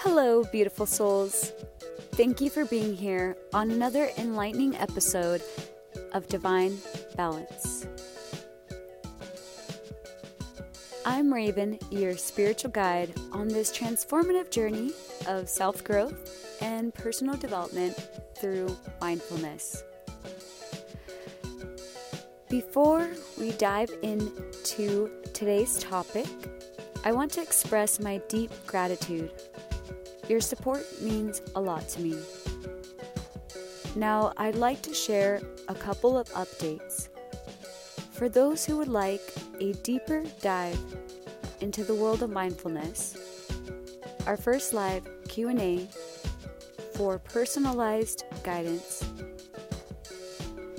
[0.00, 1.52] Hello, beautiful souls.
[2.12, 5.42] Thank you for being here on another enlightening episode
[6.12, 6.78] of Divine
[7.16, 7.86] Balance.
[11.04, 14.92] I'm Raven, your spiritual guide on this transformative journey
[15.28, 17.96] of self growth and personal development
[18.36, 19.84] through mindfulness.
[22.48, 26.26] Before we dive into today's topic,
[27.06, 29.30] I want to express my deep gratitude
[30.28, 32.18] your support means a lot to me.
[33.94, 37.08] Now, I'd like to share a couple of updates.
[38.10, 39.22] For those who would like
[39.60, 40.80] a deeper dive
[41.60, 43.16] into the world of mindfulness,
[44.26, 45.86] our first live Q&A
[46.96, 49.04] for personalized guidance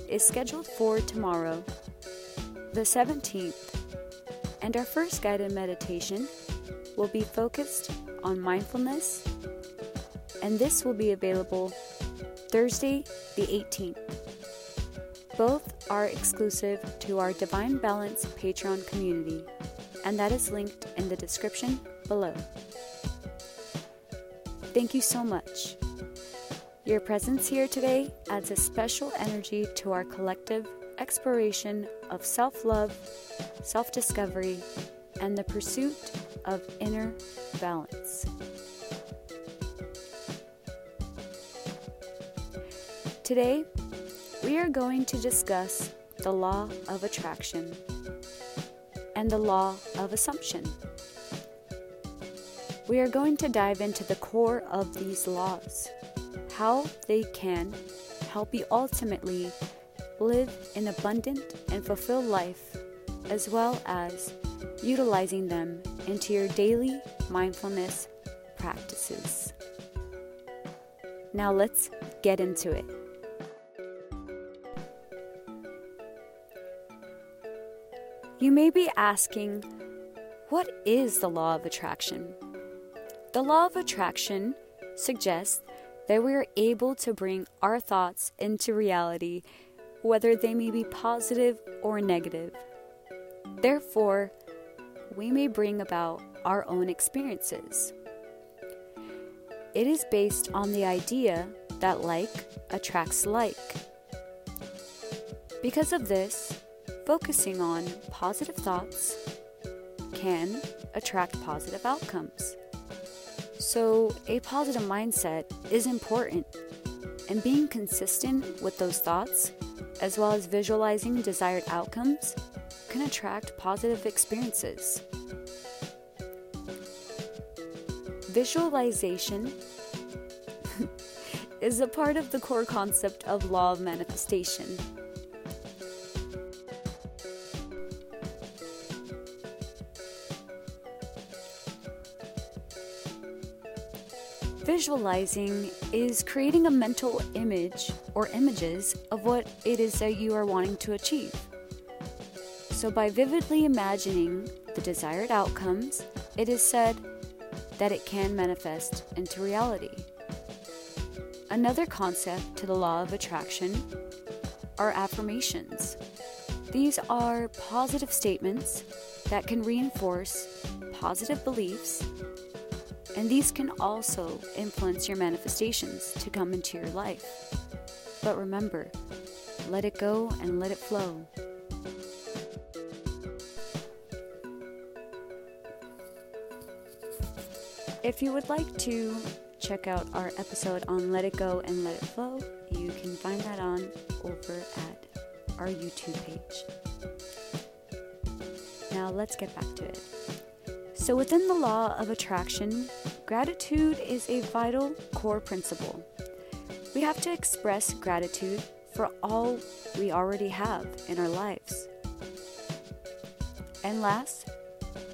[0.09, 1.63] is scheduled for tomorrow,
[2.73, 3.77] the 17th,
[4.67, 6.27] and our first guided meditation
[6.97, 7.89] will be focused
[8.21, 9.23] on mindfulness
[10.43, 11.69] and this will be available
[12.49, 13.05] Thursday,
[13.37, 13.97] the 18th.
[15.37, 19.41] Both are exclusive to our Divine Balance Patreon community,
[20.03, 21.79] and that is linked in the description
[22.09, 22.33] below.
[24.73, 25.77] Thank you so much.
[26.83, 32.91] Your presence here today adds a special energy to our collective exploration of self love,
[33.63, 34.59] self discovery,
[35.21, 36.11] and the pursuit
[36.45, 37.13] of inner
[37.59, 38.25] balance.
[43.23, 43.65] Today,
[44.43, 47.75] we are going to discuss the law of attraction
[49.15, 50.63] and the law of assumption.
[52.87, 55.89] We are going to dive into the core of these laws,
[56.53, 57.73] how they can
[58.29, 59.51] help you ultimately
[60.19, 62.77] live an abundant and fulfilled life,
[63.29, 64.33] as well as
[64.81, 68.07] utilizing them into your daily mindfulness
[68.57, 69.53] practices.
[71.33, 71.89] Now let's
[72.23, 72.85] get into it.
[78.39, 79.63] You may be asking,
[80.49, 82.33] what is the law of attraction?
[83.33, 84.55] The law of attraction
[84.95, 85.61] suggests
[86.07, 89.41] that we are able to bring our thoughts into reality,
[90.07, 92.53] whether they may be positive or negative.
[93.61, 94.31] Therefore,
[95.15, 97.93] we may bring about our own experiences.
[99.73, 101.47] It is based on the idea
[101.81, 102.29] that like
[102.69, 103.57] attracts like.
[105.61, 106.63] Because of this,
[107.05, 109.15] focusing on positive thoughts
[110.13, 110.61] can
[110.95, 112.55] attract positive outcomes.
[113.59, 116.45] So, a positive mindset is important,
[117.29, 119.51] and being consistent with those thoughts,
[120.01, 122.35] as well as visualizing desired outcomes,
[122.89, 125.01] can attract positive experiences.
[128.29, 129.51] Visualization
[131.61, 134.77] is a part of the core concept of law of manifestation.
[144.67, 150.43] Visualizing is creating a mental image or images of what it is that you are
[150.43, 151.31] wanting to achieve.
[152.71, 156.03] So, by vividly imagining the desired outcomes,
[156.35, 156.97] it is said
[157.77, 159.91] that it can manifest into reality.
[161.51, 163.83] Another concept to the law of attraction
[164.79, 165.95] are affirmations.
[166.71, 168.81] These are positive statements
[169.29, 172.03] that can reinforce positive beliefs
[173.15, 177.53] and these can also influence your manifestations to come into your life.
[178.27, 178.91] But remember,
[179.69, 181.25] let it go and let it flow.
[188.03, 189.15] If you would like to
[189.61, 192.37] check out our episode on Let It Go and Let It Flow,
[192.69, 193.87] you can find that on
[194.25, 195.05] over at
[195.57, 196.65] our YouTube page.
[198.91, 200.01] Now let's get back to it.
[200.95, 202.89] So, within the law of attraction,
[203.25, 206.05] gratitude is a vital core principle.
[206.97, 208.59] We have to express gratitude
[208.91, 209.59] for all
[209.99, 211.87] we already have in our lives.
[213.83, 214.49] And last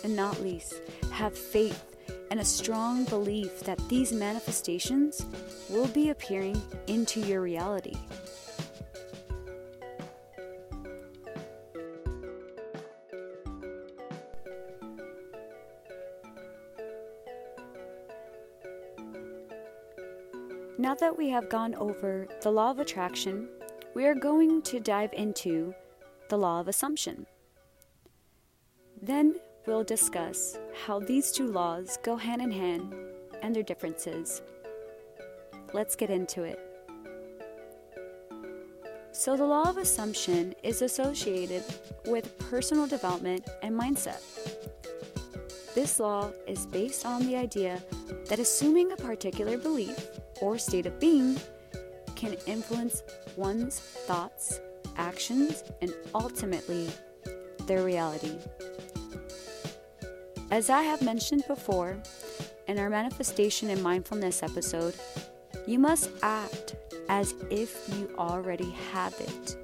[0.05, 0.75] and not least,
[1.11, 1.83] have faith
[2.31, 5.25] and a strong belief that these manifestations
[5.69, 7.97] will be appearing into your reality.
[20.79, 23.47] Now that we have gone over the law of attraction,
[23.93, 25.75] we are going to dive into
[26.29, 27.27] the law of assumption.
[28.99, 29.35] Then
[29.67, 32.91] we'll discuss how these two laws go hand in hand
[33.43, 34.41] and their differences.
[35.73, 36.59] Let's get into it.
[39.11, 41.63] So, the law of assumption is associated
[42.07, 44.23] with personal development and mindset.
[45.75, 47.83] This law is based on the idea
[48.27, 50.09] that assuming a particular belief
[50.43, 51.39] or state of being
[52.15, 53.01] can influence
[53.37, 54.59] one's thoughts,
[54.97, 56.89] actions, and ultimately
[57.65, 58.37] their reality.
[60.51, 61.97] As I have mentioned before
[62.67, 64.95] in our manifestation and mindfulness episode,
[65.65, 66.75] you must act
[67.07, 69.55] as if you already have it.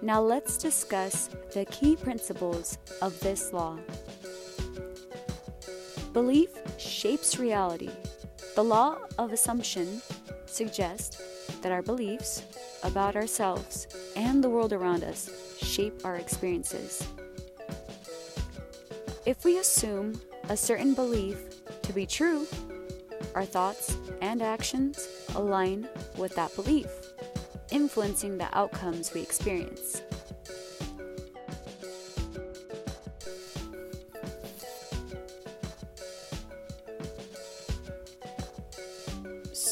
[0.00, 3.78] Now let's discuss the key principles of this law.
[6.14, 7.90] Belief shapes reality.
[8.54, 10.02] The law of assumption
[10.44, 11.16] suggests
[11.62, 12.42] that our beliefs
[12.82, 15.30] about ourselves and the world around us
[15.62, 17.06] shape our experiences.
[19.24, 20.20] If we assume
[20.50, 21.38] a certain belief
[21.80, 22.46] to be true,
[23.34, 25.88] our thoughts and actions align
[26.18, 26.90] with that belief,
[27.70, 30.02] influencing the outcomes we experience.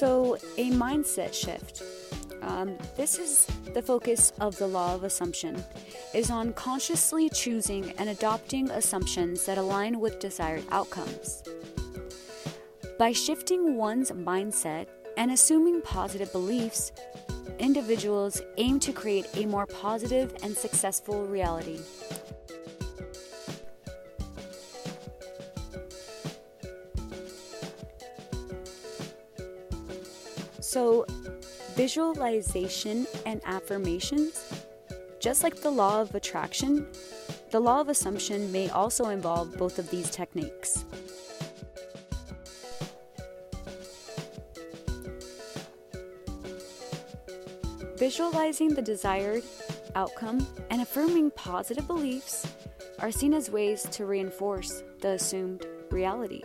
[0.01, 1.83] So, a mindset shift.
[2.41, 3.45] Um, this is
[3.75, 5.63] the focus of the law of assumption
[6.15, 11.43] is on consciously choosing and adopting assumptions that align with desired outcomes.
[12.99, 14.87] By shifting one's mindset
[15.19, 16.93] and assuming positive beliefs,
[17.59, 21.79] individuals aim to create a more positive and successful reality.
[30.71, 31.05] So,
[31.75, 34.55] visualization and affirmations,
[35.19, 36.87] just like the law of attraction,
[37.51, 40.85] the law of assumption may also involve both of these techniques.
[47.97, 49.43] Visualizing the desired
[49.97, 52.47] outcome and affirming positive beliefs
[53.01, 56.45] are seen as ways to reinforce the assumed reality.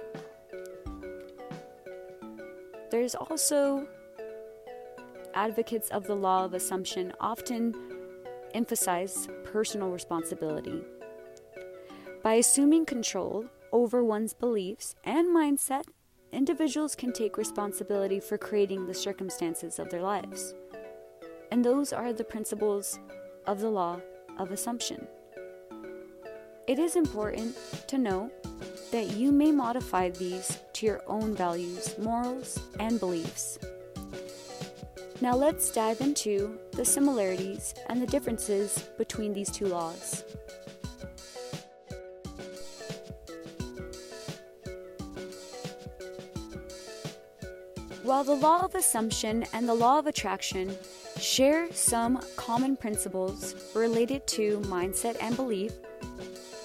[2.90, 3.88] There's also
[5.36, 7.76] advocates of the law of assumption often
[8.54, 10.82] emphasize personal responsibility.
[12.24, 15.84] By assuming control over one's beliefs and mindset,
[16.32, 20.56] individuals can take responsibility for creating the circumstances of their lives.
[21.52, 22.98] And those are the principles
[23.46, 24.00] of the law
[24.38, 25.08] of assumption.
[26.68, 27.56] It is important
[27.88, 28.32] to note
[28.92, 33.60] that you may modify these to your own values, morals, and beliefs.
[35.22, 40.24] Now let's dive into the similarities and the differences between these two laws.
[48.04, 50.78] While the law of assumption and the law of attraction
[51.18, 55.72] share some common principles related to mindset and belief,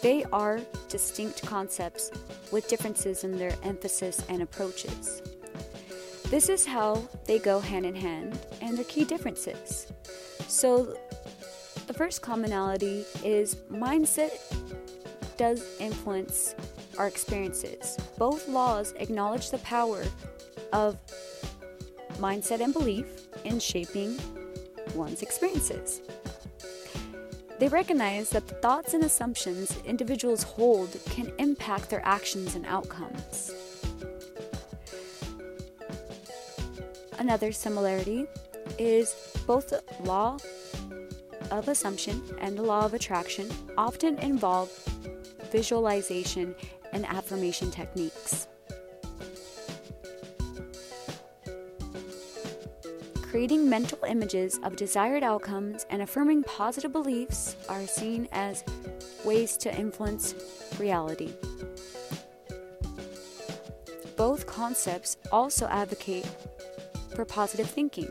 [0.02, 2.10] they are distinct concepts
[2.50, 5.22] with differences in their emphasis and approaches.
[6.30, 9.92] This is how they go hand in hand and their key differences.
[10.46, 10.96] So,
[11.88, 14.30] the first commonality is mindset
[15.36, 16.54] does influence
[16.98, 17.96] our experiences.
[18.16, 20.04] Both laws acknowledge the power
[20.72, 20.96] of
[22.18, 23.06] mindset and belief
[23.44, 24.16] in shaping
[24.94, 26.00] one's experiences.
[27.58, 33.52] They recognize that the thoughts and assumptions individuals hold can impact their actions and outcomes.
[37.20, 38.26] Another similarity
[38.78, 39.14] is
[39.46, 40.38] both the law
[41.50, 43.46] of assumption and the law of attraction
[43.76, 44.70] often involve
[45.52, 46.54] visualization
[46.94, 48.48] and affirmation techniques.
[53.20, 58.64] Creating mental images of desired outcomes and affirming positive beliefs are seen as
[59.26, 60.34] ways to influence
[60.78, 61.34] reality.
[64.16, 66.26] Both concepts also advocate
[67.14, 68.10] for positive thinking.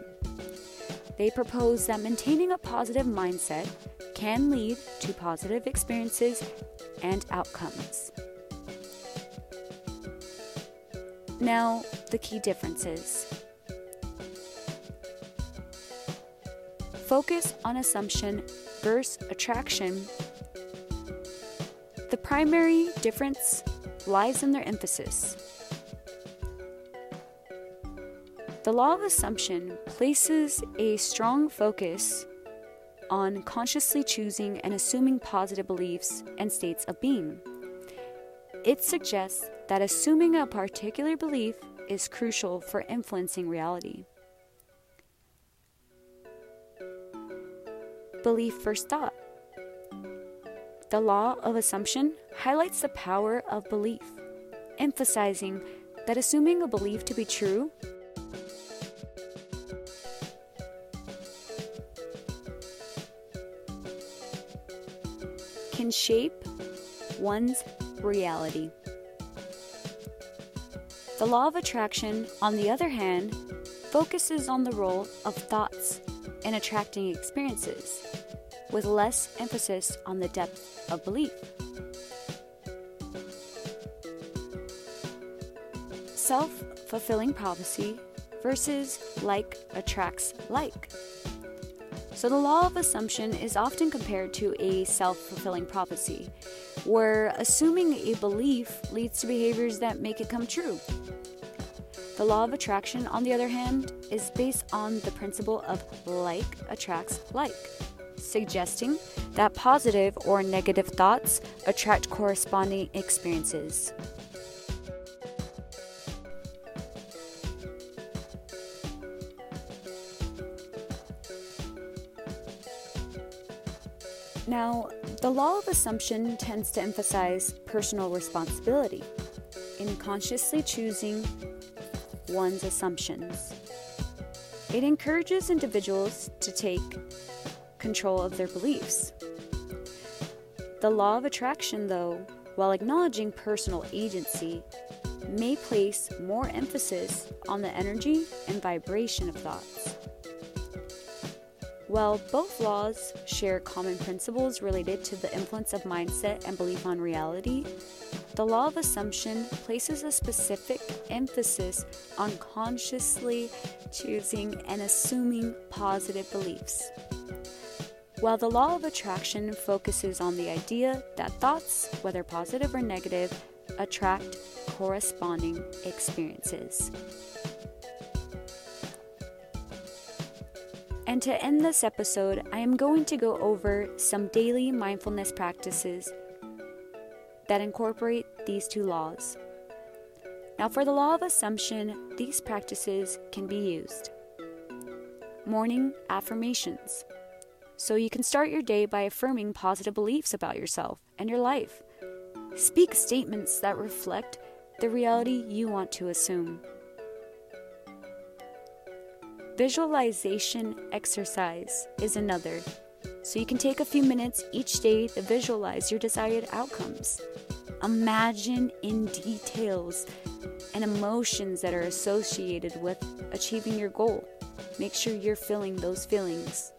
[1.18, 3.68] They propose that maintaining a positive mindset
[4.16, 6.44] can lead to positive experiences
[7.04, 8.12] and outcomes.
[11.40, 13.40] Now, the key differences.
[17.10, 18.44] focus on assumption
[18.82, 20.06] versus attraction,
[22.12, 23.64] the primary difference
[24.06, 25.36] lies in their emphasis.
[28.64, 32.26] The law of assumption places a strong focus
[33.10, 37.40] on consciously choosing and assuming positive beliefs and states of being.
[38.66, 41.56] It suggests that assuming a particular belief
[41.88, 44.04] is crucial for influencing reality.
[48.24, 49.14] Belief first thought.
[50.92, 54.04] The law of assumption highlights the power of belief,
[54.80, 55.62] emphasizing
[56.08, 57.72] that assuming a belief to be true
[65.80, 66.34] can shape
[67.20, 67.64] one's
[68.02, 68.70] reality.
[71.20, 73.34] The law of attraction, on the other hand,
[73.90, 76.02] focuses on the role of thoughts
[76.44, 78.06] in attracting experiences,
[78.74, 81.32] with less emphasis on the depth of belief.
[86.08, 86.52] Self
[86.90, 87.98] fulfilling prophecy
[88.44, 90.90] versus like attracts like.
[92.20, 96.30] So, the law of assumption is often compared to a self fulfilling prophecy,
[96.84, 100.78] where assuming a belief leads to behaviors that make it come true.
[102.18, 106.58] The law of attraction, on the other hand, is based on the principle of like
[106.70, 107.56] attracts like,
[108.18, 109.00] suggesting
[109.36, 113.94] that positive or negative thoughts attract corresponding experiences.
[124.50, 124.90] Now,
[125.22, 129.04] the law of assumption tends to emphasize personal responsibility
[129.78, 131.24] in consciously choosing
[132.30, 133.54] one's assumptions.
[134.74, 136.82] It encourages individuals to take
[137.78, 139.14] control of their beliefs.
[140.82, 142.26] The law of attraction, though,
[142.56, 144.64] while acknowledging personal agency,
[145.28, 149.99] may place more emphasis on the energy and vibration of thoughts.
[151.90, 157.02] While both laws share common principles related to the influence of mindset and belief on
[157.02, 157.66] reality,
[158.36, 160.80] the law of assumption places a specific
[161.10, 161.84] emphasis
[162.20, 163.50] on consciously
[163.92, 166.92] choosing and assuming positive beliefs.
[168.20, 173.34] While the law of attraction focuses on the idea that thoughts, whether positive or negative,
[173.80, 174.38] attract
[174.78, 176.92] corresponding experiences.
[181.10, 186.08] And to end this episode, I am going to go over some daily mindfulness practices
[187.48, 189.36] that incorporate these two laws.
[190.60, 194.12] Now, for the law of assumption, these practices can be used.
[195.48, 197.06] Morning affirmations.
[197.76, 201.82] So you can start your day by affirming positive beliefs about yourself and your life.
[202.54, 204.38] Speak statements that reflect
[204.80, 206.60] the reality you want to assume.
[209.60, 212.62] Visualization exercise is another.
[213.24, 217.20] So you can take a few minutes each day to visualize your desired outcomes.
[217.84, 220.06] Imagine in details
[220.74, 224.26] and emotions that are associated with achieving your goal.
[224.80, 226.72] Make sure you're feeling those feelings.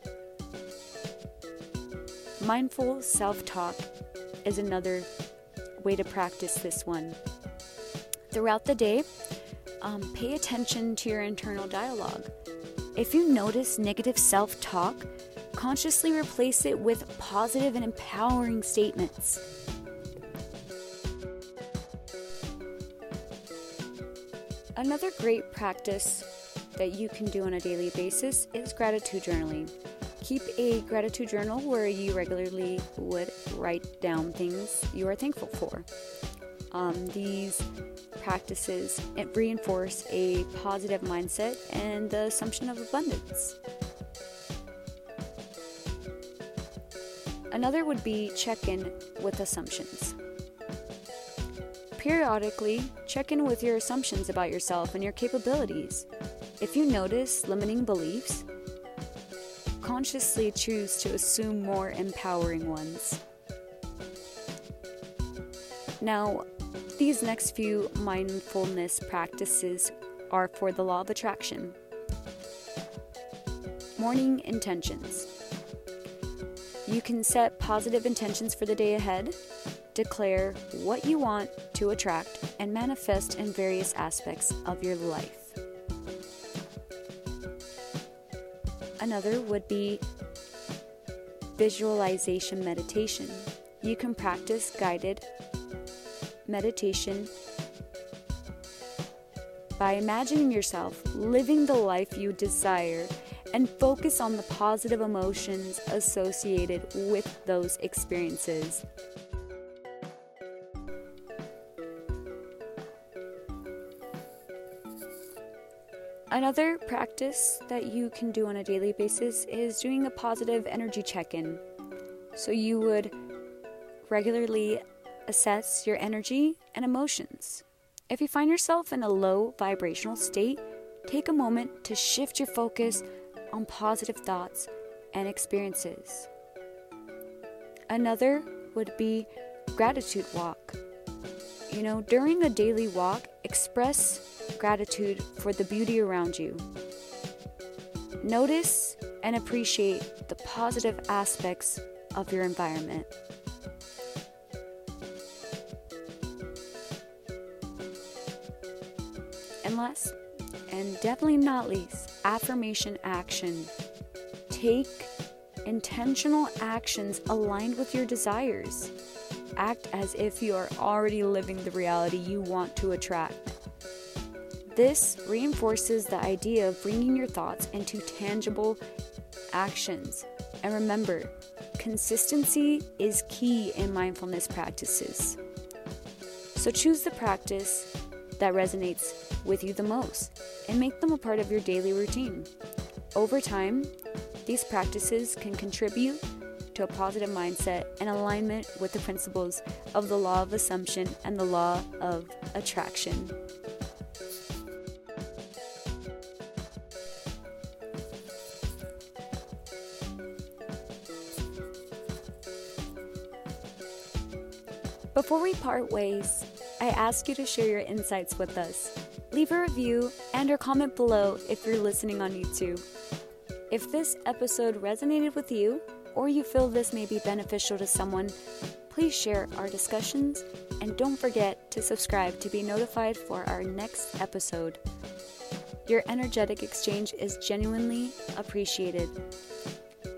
[2.41, 3.77] Mindful self talk
[4.47, 5.05] is another
[5.85, 7.15] way to practice this one.
[8.31, 9.03] Throughout the day,
[9.83, 12.25] um, pay attention to your internal dialogue.
[12.97, 14.97] If you notice negative self talk,
[15.53, 19.67] consciously replace it with positive and empowering statements.
[24.77, 26.25] Another great practice
[26.77, 29.71] that you can do on a daily basis is gratitude journaling.
[30.23, 35.85] Keep a gratitude journal where you regularly would write down things you are thankful for.
[36.73, 37.63] Um, these
[38.23, 43.57] practices and reinforce a positive mindset and the assumption of abundance.
[47.53, 50.15] Another would be check in with assumptions.
[51.99, 56.07] Periodically, check in with your assumptions about yourself and your capabilities.
[56.61, 58.45] If you notice limiting beliefs,
[59.83, 63.21] consciously choose to assume more empowering ones.
[66.01, 66.45] Now,
[66.99, 69.91] these next few mindfulness practices
[70.31, 71.73] are for the law of attraction.
[73.99, 75.27] Morning intentions.
[76.87, 79.35] You can set positive intentions for the day ahead,
[79.95, 85.53] declare what you want to attract, and manifest in various aspects of your life.
[89.01, 89.99] Another would be
[91.57, 93.29] visualization meditation.
[93.83, 95.25] You can practice guided
[96.51, 97.29] meditation
[99.79, 103.07] by imagining yourself living the life you desire
[103.55, 108.85] and focus on the positive emotions associated with those experiences.
[116.33, 121.03] Another practice that you can do on a daily basis is doing a positive energy
[121.03, 121.59] check in.
[122.37, 123.11] So you would
[124.11, 124.81] regularly
[125.31, 127.63] assess your energy and emotions.
[128.11, 130.59] If you find yourself in a low vibrational state,
[131.07, 133.03] take a moment to shift your focus
[133.53, 134.69] on positive thoughts
[135.15, 136.29] and experiences.
[137.89, 138.43] Another
[138.75, 139.25] would be
[139.77, 140.75] gratitude walk.
[141.71, 146.57] You know, during a daily walk, express gratitude for the beauty around you.
[148.25, 151.79] Notice and appreciate the positive aspects
[152.17, 153.07] of your environment.
[160.73, 163.65] And definitely not least, affirmation action.
[164.49, 164.89] Take
[165.67, 168.91] intentional actions aligned with your desires.
[169.57, 173.53] Act as if you are already living the reality you want to attract.
[174.77, 178.79] This reinforces the idea of bringing your thoughts into tangible
[179.53, 180.25] actions.
[180.63, 181.29] And remember,
[181.79, 185.37] consistency is key in mindfulness practices.
[186.55, 187.97] So choose the practice
[188.41, 192.45] that resonates with you the most and make them a part of your daily routine.
[193.15, 193.85] Over time,
[194.47, 196.21] these practices can contribute
[196.75, 199.63] to a positive mindset and alignment with the principles
[199.95, 203.31] of the law of assumption and the law of attraction.
[215.13, 216.45] Before we part ways,
[216.81, 218.99] I ask you to share your insights with us.
[219.33, 222.81] Leave a review and or comment below if you're listening on YouTube.
[223.71, 225.81] If this episode resonated with you,
[226.15, 228.31] or you feel this may be beneficial to someone,
[228.89, 230.45] please share our discussions
[230.81, 234.79] and don't forget to subscribe to be notified for our next episode.
[235.87, 239.09] Your energetic exchange is genuinely appreciated.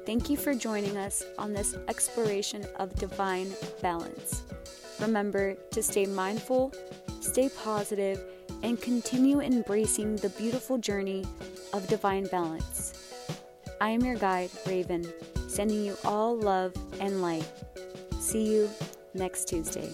[0.06, 4.42] Thank you for joining us on this exploration of divine balance.
[5.02, 6.72] Remember to stay mindful,
[7.20, 8.20] stay positive,
[8.62, 11.26] and continue embracing the beautiful journey
[11.72, 12.94] of divine balance.
[13.80, 15.04] I am your guide, Raven,
[15.48, 17.50] sending you all love and light.
[18.20, 18.70] See you
[19.12, 19.90] next Tuesday.